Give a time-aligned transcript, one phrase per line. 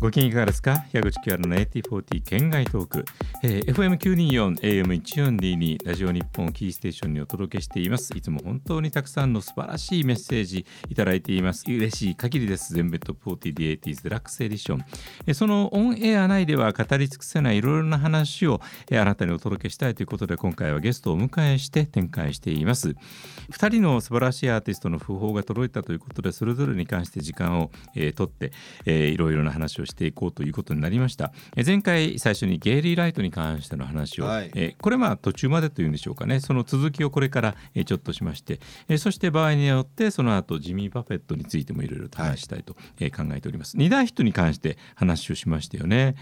[0.00, 0.86] ご機嫌いかがですか？
[0.92, 3.04] 矢口清原の8040県外トーク、
[3.42, 8.16] えー、FM924 AM1422 ラジオ日本キーステーションにお届けしています。
[8.16, 11.64] いつも本当にたくさんの素晴らしいメッセージいただいています。
[11.68, 12.72] 嬉しい限りです。
[12.72, 14.84] 全ベッド40 the 80s デラックスエディション、
[15.26, 22.96] えー、そのオンエア内では語り尽くせないいろいろな話を、えー、あなたにお届けしたいということで今回はゲストをお迎えして展開しています。
[23.52, 28.52] 2人の素晴らしいアーティストの訃報が届いたということでそれぞれに関して時間を、えー、取って、
[28.86, 31.32] えー、いろいろな話をしていこうということになりました。
[31.56, 43.76] え前回最初にゲイリー・ライトに関しての話を、はい、えこれまあ途中までというんでしょうかねその続きをこれから、えちょっとしまして、えそして場合によってその後ジミー・バフェットについてもいろいろと話したいと、え考えております。
[43.76, 46.14] 二大ヒットに関して話をしましたよね。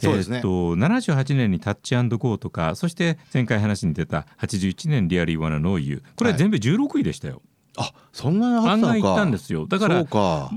[0.00, 0.36] そうですね。
[0.36, 7.34] えっと78年に Touch and Gone とかそして前回話に出た81年 Really Wanna Know You これ全部16位でしたよ。
[7.34, 9.66] はいあそんな案外行ったんですよ。
[9.66, 10.04] だから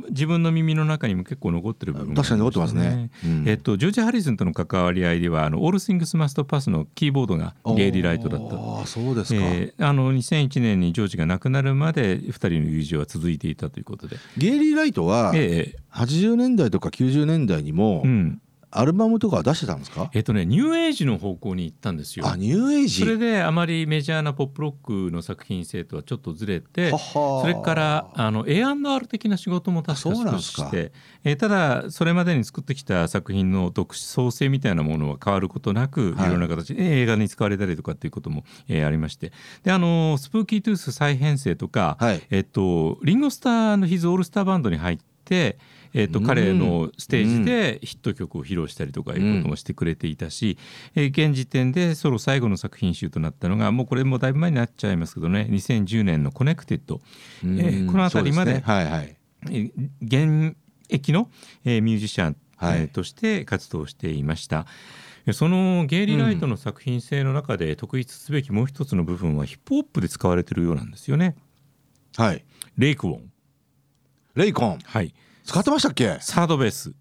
[0.10, 8.56] 自分の耳の中にも結構残ってる部分、ね、確かに残ってますね、うん、えっとジョージ・ハリスンとの関わり合いではあのオール・スイングス・マスト・パスのキーボードがゲイリー・ライトだった。
[8.82, 14.18] あそうですか、えー、あの2001年にジョージが亡くなるまで2人の友情は続いていたということで。
[14.38, 18.42] ゲイリー・ライトは、ええ、80年代とか90年代にも、うん、
[18.80, 20.10] アルバムとか出してたんですか？
[20.14, 22.28] えっとねニューエイジの方向に行ったんですよ。
[22.28, 23.02] あニューエイジ。
[23.02, 30.92] それであまりメジャーなポップロックの作品性とはちょっとずれてそれからあの A&R 的な仕事も確か少しして
[31.24, 39.32] えー、ただそれまでに作ってきた作品の独創性みたいなものは変わることなく、はい、いろんな形で映画に使われたりとかっていうことも、えー、ありまして。
[39.64, 45.04] であのスプーキートゥース再編成とか、はい、えっとリンゴスターの His All-Starr Band に入って
[45.98, 50.58] えーと、彼のステージでヒット曲を披露したりとかいうこともしてくれていたし、
[50.94, 57.00] うん、えー、現時点でソロ最後の作品集となったのがもうこれもだいぶ前になっちゃいますけどね2010年の「Connected」
[57.44, 59.18] えー、この辺りまで、ねはいはい、
[60.02, 60.58] 現
[60.90, 61.30] 役の、
[61.64, 64.66] えー、ミュージシャン、はい、えー、として活動していました。
[65.34, 71.36] そのゲイリー・ライトの作品性の中で特筆すべきもう一つの部分はヒップホップで使われているようなんですよね。
[72.16, 72.46] はい。
[72.78, 73.32] レイクウォン。
[74.36, 74.80] レイコン。
[74.84, 75.14] はい。
[75.44, 76.18] 使ってましたっけ？
[76.22, 76.94] サードベース。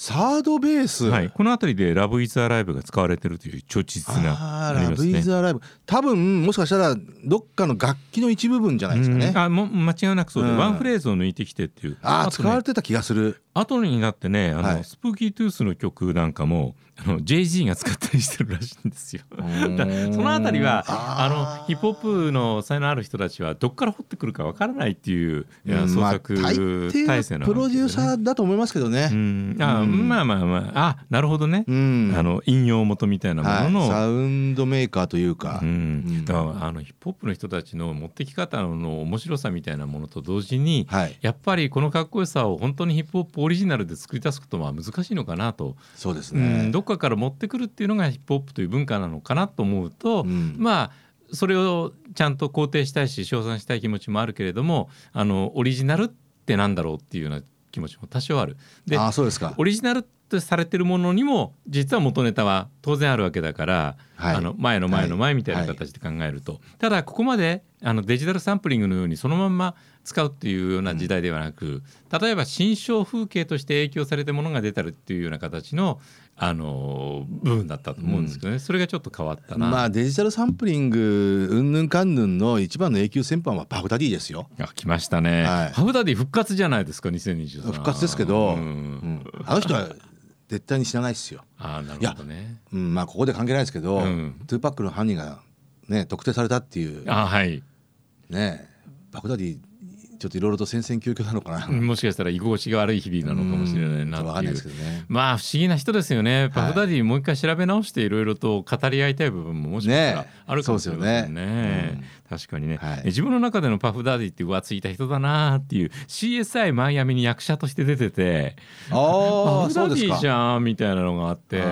[0.00, 11.98] サードベース、はい、この辺りで「ラブ・イズ・アライブ」が使われてるという超実なあ、ね、ラブ・イズ・アライブ多分もしかしたらどっかの楽器の一部分じゃないですかね、あも間違いなくそうで、うん、ワンフレーズを抜いてきてっていう。
[12.02, 19.22] ああ、ね、使われてた気がする後になってねあの、はい、スプーキートゥースの曲なんかもあの JG が使ったりしてるらしいんですよ。
[19.30, 25.46] そのあたりはあのヒップホップの才能ある人たちはどっから掘ってくるかわからないっていう
[25.86, 29.10] 創作体制の、プロデューサーだと思いますけどね。
[29.12, 30.88] うん、あ、うん、まあまあまあ。
[30.88, 45.74] あなるほどね、うん、あの引用元みたいなものの、はい、サウンドメーカーというか、うん、だからあのヒップホップの人たちの持ってき方の面白さみたいなものと同時に、はい、やっぱりこのかっこよさを本当にヒップホップオリジナルで作り出すことは難しいのかなと。
[45.96, 50.90] そうですね、うん、どっかから持ってくるっていうのがヒップホップという文化なのかなと思うと、うん、まあ
[51.32, 58.56] それをちゃんと肯定したいし称賛したい気持ちもあるけれどもあのオリジナルってなんだろうっていうような気持ちも多少ある。
[58.86, 69.74] であそうですかオリジナルとされてるものにも実は元ネタは当然あるわけだから、はい、あの前の前の前みたいな形で考えると、はいはい、ただここまであのデジタルサンプリングのようにそのまんま
[70.04, 71.82] 使うっていうような時代ではなく、うん、
[72.20, 76.00] 例えば新象風景として影響されたものが出たるっていうような形の
[76.40, 79.66] あの部分だったと思うんですけどね、うん、それがちょっと変わったな。
[79.66, 84.48] まあデジタルサンプリングうんぬんかんぬんの一番の永久戦犯はパフダディですよ。
[84.56, 89.88] いや来ましたね、はい、パフダディ復活じゃないですか2023復活ですけど、うん、あの人は
[90.48, 91.44] 絶対に知らないですよ。
[91.58, 92.60] あなるほどね。
[92.72, 95.40] うん、まあここで関係ないですけど、うん、トゥーパックの犯人が
[95.88, 97.02] ね特定されたっていう。
[97.10, 97.64] あはい
[98.30, 98.68] ね
[99.10, 99.58] パフダディ
[100.18, 101.80] ちょっといろいろと戦々恐々なのかな。
[101.80, 111.40] もしかしたら居心地が悪い日々なのかもしれないなっていう、ね、まあ不思議な人ですよね、パフダディもう一回調べ直していろいろと語り合いたい部分ももしかしたらあるかもしれませんね。
[111.42, 118.56] ねうん、確かにね、はい、自分の中でのパフダディって浮ついた人だなっていう CSI マイアミに役者として出てて
[118.90, 121.62] あパフダディじゃんみたいなのがあって。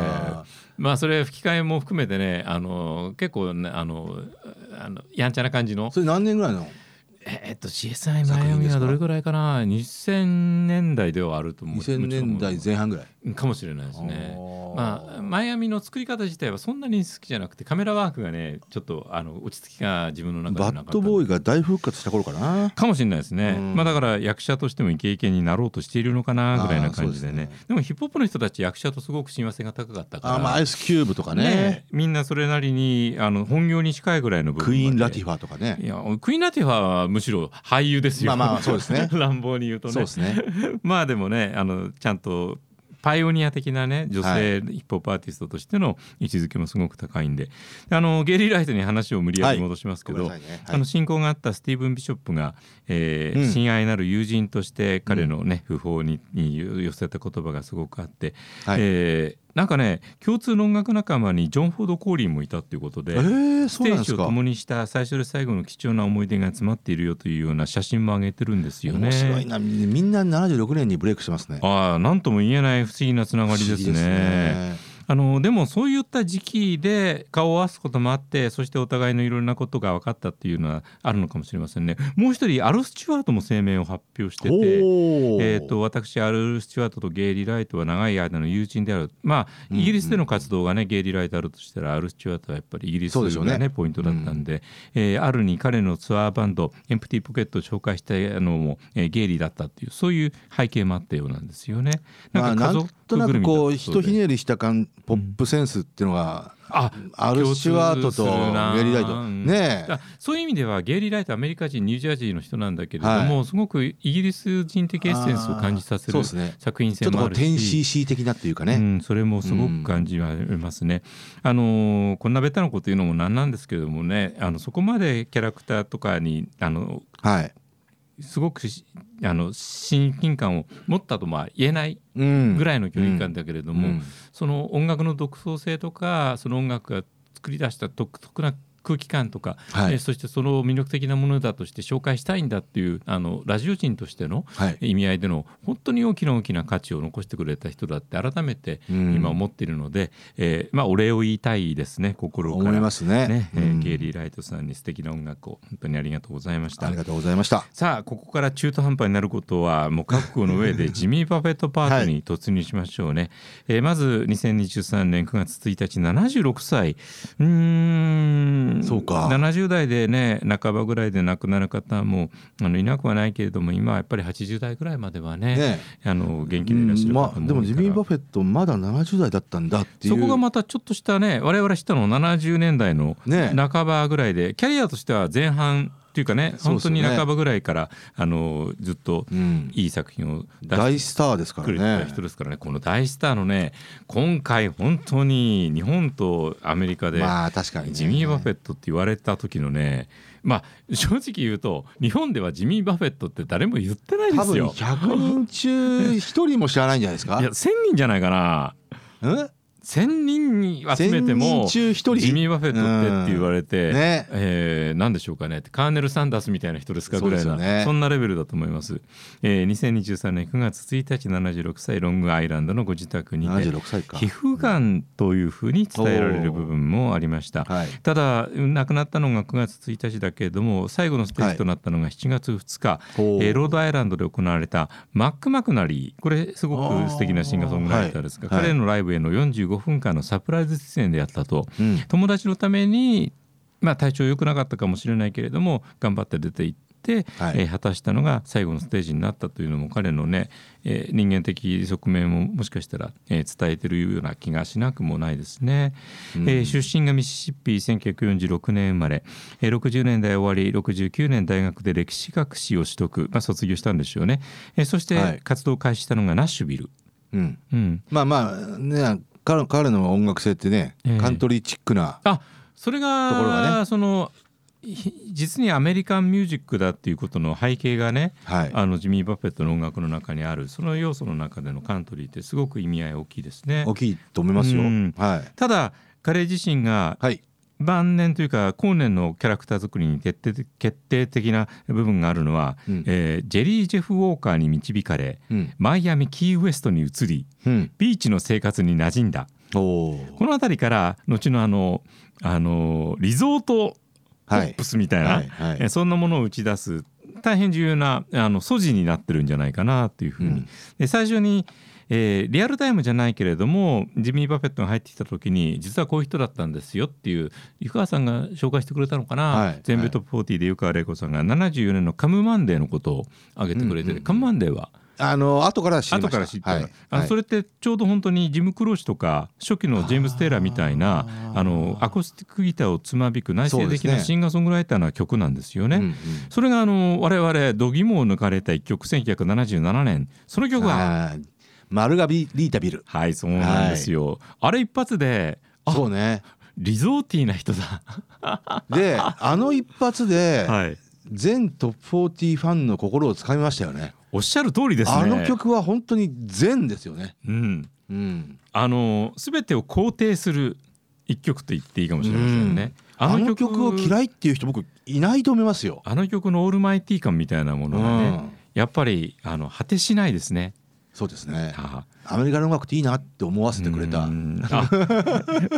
[0.78, 4.18] まあそれ吹き替えも含めてねあの結構ねあの
[4.78, 5.90] あのやんちゃな感じの。
[5.90, 6.68] それ何年ぐらいの？
[7.26, 11.78] えっと CSI マイアミはどれぐらいかな？2000年代ではあると思う。
[11.78, 13.34] 2000年代前半ぐらい。
[13.34, 14.36] かもしれないですね。
[14.76, 22.70] まあマイアミの作り方自体はそんなに好きじゃなくてカメラワークがねちょっとあの落ち着きが自分の中でバッドボーイが大復活した頃かな。
[22.70, 27.32] かもしれないですね、まあだから役者としてもイケイケになろうとしているのかなぐらいな感じでね。
[27.32, 27.50] でね。
[27.68, 35.78] でもヒップホップの人たち役者とすごく親和性が高かったからあ、まあ、アイスキューブとかね、ね、みんなそれなりにあの本業に近いぐらいの部分クイーン・ラティファとかね。
[35.80, 38.36] いやクイーン・ラティファはむしろ俳優ですよ。
[38.36, 39.08] まあまあそうですね。
[39.12, 39.94] 乱暴に言うとね。
[39.94, 40.36] そうですね。
[40.84, 42.58] まあでもねあのちゃんと
[43.00, 47.48] パイオニア的なね女性ヒップホップアーティストとしての位置づけもすごく高いんで。
[47.88, 50.40] あのゲイリー・ライトに話を無理やり戻しますけど、はい。
[50.40, 50.46] ね。
[50.64, 52.54] はい、あの親交があったスティーブン・ビショップが、
[52.88, 58.34] えー、うん、親愛なる友人として彼のね、訃報にに寄せた言葉がすごくあって、
[58.64, 69.08] はい、えーなんかね共通の音楽仲間にジョン・フォード・コーリーもいたっていうことで、えー、ステージを共にした最初で最後の貴重な思い出が詰まっているよというような写真も上げてるんですよね。
[69.08, 71.60] 面白いなみんな76年にブレイクしてますね。
[71.62, 74.76] ああなんとも言えない不思議なつながりですね。
[75.06, 81.96] あのでもそういった時期で顔を合わすこともあってそしてお互いのいろんなことが分かったっていうのはあるのかもしれませんね。
[82.16, 89.10] もう一人アル・スチュワートも声明を発表してて、えーと、私アル・スチュワートとゲイリー・ライトは長い間の友人である。
[89.22, 94.60] まあイギリスでの活動がね、ゲイリー・ライトあるとしたらアル・スチュワートはやっぱりイギリスがね、ね、ポイントだったんで、うん、
[94.94, 102.00] えー、あるに彼のツアーバンドエンプティポケットを紹介したのも、えー、ゲイリーだったっていうそういう背景もあったようなんですよね。
[102.32, 108.24] なんかそこはかとなくこうひとひねりした感ポップセンスっていうのが、あアル・スチュワートと
[108.74, 109.24] ゲイリー・ライト。
[109.24, 109.86] ね
[110.18, 116.24] そういう意味ではゲイリー・ライトアメリカ人ニュージャージーの人なんだけれども、はい、すごくイギリス人的エッセンスを感じさせる
[116.58, 121.02] 作品性もあるし、ね、ちょっと 10cc 的なっていうかね、うん、それもすごく感じますね、
[121.44, 127.52] うん、あのこんなベタなこと言うのもなんなんですけれどもねあのそこまでキャラクターとかにあの、はい
[128.20, 128.62] すごく
[129.22, 133.94] あの親近感を持ったとまあ言えないぐらいの距離感だけれども、うん。
[133.96, 134.02] うん、
[134.32, 137.04] その音楽の独創性とかその音楽が
[137.34, 138.54] 作り出した独特な
[138.86, 144.46] 空気感とか、はい、えそしてその魅力的なものだとして紹介したいんだっていうあのラジオ人としての
[144.80, 150.10] 意味合いでの本当に大きな大きな価値を残してくれた人だって改めて今思っているので、うん、
[150.44, 152.64] えー、まあ、お礼を言いたいですね心から。
[152.70, 153.26] 思いますね。
[153.26, 156.86] ね、えー、ゲイリー・ライトさんに素敵な音楽を本当にありがとうございました。
[156.86, 157.64] ありがとうございました。
[157.72, 163.30] さあここから中途半端になることはもう覚悟の上でジミー・パフェットパートに突入しましょうね、はい、
[163.68, 166.96] えー、まず2023年9月1日76歳。
[167.40, 169.28] うんそうか。
[169.28, 172.30] 70代でね半ばぐらいで亡くなる方も
[172.60, 180.14] あのいなくはないけれども今はやっぱり80代ぐらいまではね、ね、あの元気でいらっしゃるまあ、でもジミー・バフェットまだ70代だったんだっていう。
[180.14, 189.26] そこがまたちょっとしたね我々知ったの70年代の半ばぐらいで、ね、キャリアとしては前半っていうかね本当に半ばぐらいから、あのずっと
[189.72, 191.68] いい作品を出して、大スターですから
[191.98, 193.74] ね人ですからねこの大スターのね
[194.06, 200.08] 今回本当に日本とアメリカで、まあ確かに、ね、ジミー・バフェットって言われた時のね
[200.42, 204.72] まあ正直言うと日本ではジミー・バフェットって誰も言ってないですよ。
[204.74, 207.40] 多分100人中1人も知らないんじゃないですか？
[207.40, 208.74] いや1000人じゃないかな。
[209.86, 213.94] 1,000人に集めてもジミー・バフェットってって言われて、うん。
[213.94, 214.26] ね。
[214.30, 215.62] えー、何でしょうかね。
[215.70, 219.00] カーネル・サンダースみたいな人ですかぐらいなそ,、ね、そんなレベルだと思います、
[219.42, 236.22] えー、2023年9月1日76歳ロングアイランドのご自宅に、ね、皮膚がんというふうに伝えられる部分もありました、はい、ただ亡くなったのが9月1日だけれども最後のステージとなったのが7月2日、はい、えー、ロードアイランドで行われたマック・マクナリー。
[236.22, 243.32] これすごく素敵なシンガーソングライターですが、はい、彼のライブへの45 5分間のサプライズ出演でやったと、うん、友達のために
[243.80, 250.48] まあ体調良くなかったかもしれないけれども頑張って出ていって、はい、えー、果たしたのが最後のステージになったというのも彼のね、
[250.84, 255.94] えー、人間的側面をもしかしたら、えー、伝えてるような気がしなくもないですね、
[256.34, 259.22] うん、えー、出身がミシシッピ1946年生まれ、
[259.60, 264.40] えー、60年代終わり69年大学で歴史学士を取得、まあ、卒業したんでしょうね、
[264.76, 266.90] えー、そして活動を開始したのがナッシュビル、
[267.32, 267.58] うん。
[267.72, 272.40] うん、まあまあね彼彼の音楽性ってね、えー、カントリーチックなあ
[272.74, 273.86] それがところがね。
[273.86, 274.32] その
[275.32, 283.84] 実にアメリカンミュージックだっていうことの背景がね、はい、あのジミー・バフェットの音楽の中にあるその要素の中でのカントリーってすごく意味合い大きいですね。
[283.86, 284.82] 大きいと思いますよ。
[285.16, 287.40] はい、ただ彼自身が、はい、
[287.78, 299.46] 晩年というか後年のキャラクター作りに決定決定的な部分があるのは、うん、えー、ジェリー・ジェフ・ウォーカーに導かれ、うん、マイアミ・キーウエストに移り、うん、ビーチの生活に馴染んだ。
[299.72, 302.02] この辺りから後のあの
[302.42, 303.96] あのリゾート
[304.46, 305.78] ポップスみたいな、はいはい。
[305.80, 307.04] はい、そんなものを打ち出す
[307.42, 310.66] 大変重要なあの素地になってるんじゃないかなというふうに、
[310.98, 311.66] で最初に
[312.08, 321.44] えー、リアルタイムじゃないけれどもジミー・バフェットが入ってきた時に実はこういう人だったんですよっていう湯川さんが紹介してくれたのかな、はい、全米トップ40で湯川れい子さんが。
[321.44, 324.90] 74年の Come Monday のことを挙げてくれて、うんうん、 Come Monday は？
[325.18, 335.96] あの後から知後から知った、はい、あそれってちょうど本当にジム・クローシとか初期のジェームス・テイラーみたいなあのアコースティックギターをつまびく内省的なシンガーソングライターな曲なんですよね。
[335.96, 336.16] そ、ねうんうん、
[336.50, 340.28] それがあの我々度肝を抜かれた一曲1977年。
[340.46, 341.34] その曲は
[341.88, 343.04] マルガビリータビル。
[343.06, 346.42] はいそうなんですよ、はい、あれ一発でそうね。
[346.78, 348.02] リゾーティーな人だ。
[348.90, 350.98] であの一発で、はい、
[351.30, 354.14] 全トップ40ファンの心をつかみましたよね。
[354.32, 355.16] おっしゃる通りですね。
[355.16, 357.36] あの曲は本当に善ですよね。
[357.46, 357.88] うん。
[358.08, 360.76] うん、あの全てを肯定する
[361.26, 362.92] 一曲と言っていいかもしれませんね。
[363.16, 366.02] あの曲を嫌いっていう人僕いないと思いますよ。
[366.04, 370.74] あの曲のオールマイティー感みたいなものがね、うん、やっぱりあの果てしないですね。
[371.16, 371.72] そうですね。
[371.74, 374.24] はあアメリカの音楽っていいなって思わせてくれた。
[374.26, 374.30] あ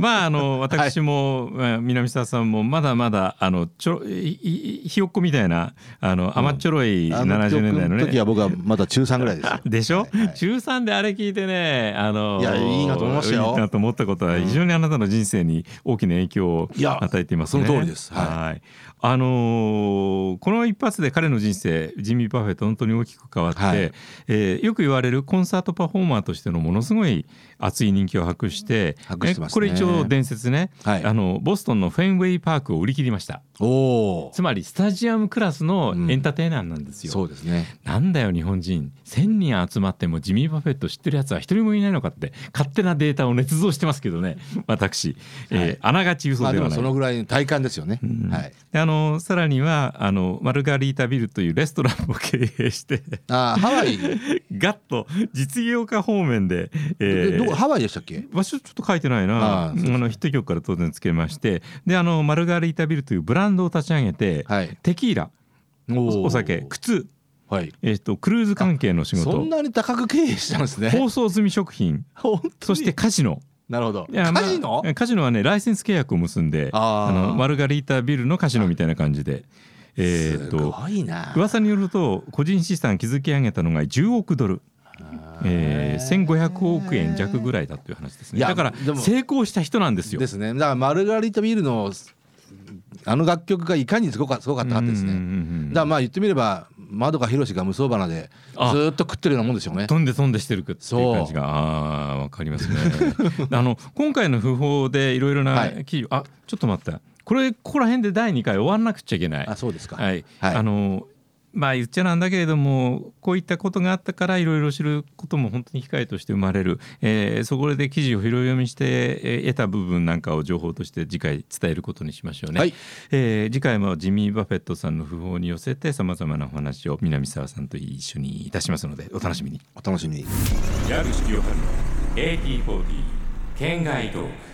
[0.00, 8.06] まああの私も、はい、南沢さんもまだまだあのちょひよっこみたいなあの甘っちょろい70年代のね。
[8.06, 13.50] 時は僕はまだ中3ぐらいです でしょ、はいはい、中3であれ聞いてねあのいやいいなと思いましたよ。
[13.50, 17.66] いいなと思ったことは非常にあなたの人生に大きな影響を与えていますね。
[17.66, 18.12] その通りです。
[18.12, 18.62] はい。
[19.00, 23.92] あのー、この一発で彼の人生ジミー・バフェット本当に大きく変わって、はい、
[24.26, 27.26] えー、よく言われるコンサートパフォーマーとしてのものすごい
[27.58, 33.42] 熱い人気を博して、ね、これ一応伝説ね、はい、あのボストンのフェンウェイパークを売り切りました。
[33.60, 37.66] おつまりスタジアムクラスのエンターテイナーなんですよ、うん、そうですね。
[37.84, 44.36] なんだよ日本人1,000人集まってもジミー・バフェット知ってるやつは一人もいないのかって勝手なデータを捏造してますけどね。
[44.66, 45.16] 私、
[45.50, 53.98] えー、はい、あながち嘘ではない、まあ、そのぐらいの体感ですよね、うん、はい、あのさらにはあのマルガリータビルというレストランも経営してあハワイ？
[54.52, 58.26] ガッと実業家方面で、えー、どこハワイでしたっけ？
[58.32, 59.68] 場所ちょっと書いてないな。
[59.70, 61.62] あのヒット曲から当然つけまして。
[61.86, 65.30] であのマルガリータビルというブランドを立ち上げて、はい、テキーラ。
[65.90, 67.06] お酒靴
[67.48, 69.32] はい、えっ、ー、とクルーズ関係の仕事。
[69.32, 70.90] そんなに高く経営したんですね。
[70.90, 72.04] 包装済み食品。
[72.62, 73.40] そしてカジノ。
[73.68, 74.06] なるほど。
[74.10, 79.44] いや、カジノ、カジノはね、ライセンス契約を結んで、あのマルガリータビルのカジノみたいな感じで。
[80.00, 80.72] えー、と
[81.34, 84.62] 噂によると個人資産築き上げたのが10億ドル。
[85.44, 88.40] えー、1500億円弱ぐらいだという話ですね。
[88.40, 90.20] だから成功した人なんですよ。
[90.20, 90.54] ですね。
[90.54, 91.92] だからマルガリータビルの
[93.04, 95.68] あの楽曲がいかにすごかすごかったかですね。
[95.68, 98.30] だからまあ言ってみれば窓か広が無双花で
[98.72, 99.86] ずっと食ってるようなもんでしょうね。
[99.86, 101.44] 飛んで飛んでしてるっていう感じが。
[101.44, 102.76] ああわかりますね。
[103.50, 106.98] あの今回の訃報でいろいろな記事、はい、あちょっと待って。
[107.24, 109.46] これここら辺で第2回終わんなくちゃいけない。
[109.46, 109.96] あそうですか。
[109.96, 111.06] はい、はい、あの
[111.58, 122.74] まあ言っちゃなんだけれどもこういったことがあったからいろいろ知ることも本当に機会として生まれる、えー、そこで記事を拾い読みして、えー、得た部分なんかを情報として次回伝えることにしましょうね、はい、
[123.10, 129.60] えー、次回もジミー・バフェットさんの訃報に寄せてさまざまなお話を南沢さんと一緒にいたしますのでお楽しみに。
[129.74, 130.26] お楽しみに。
[130.88, 131.62] 矢口清春の
[132.14, 132.84] AT40
[133.56, 134.47] 県外トーク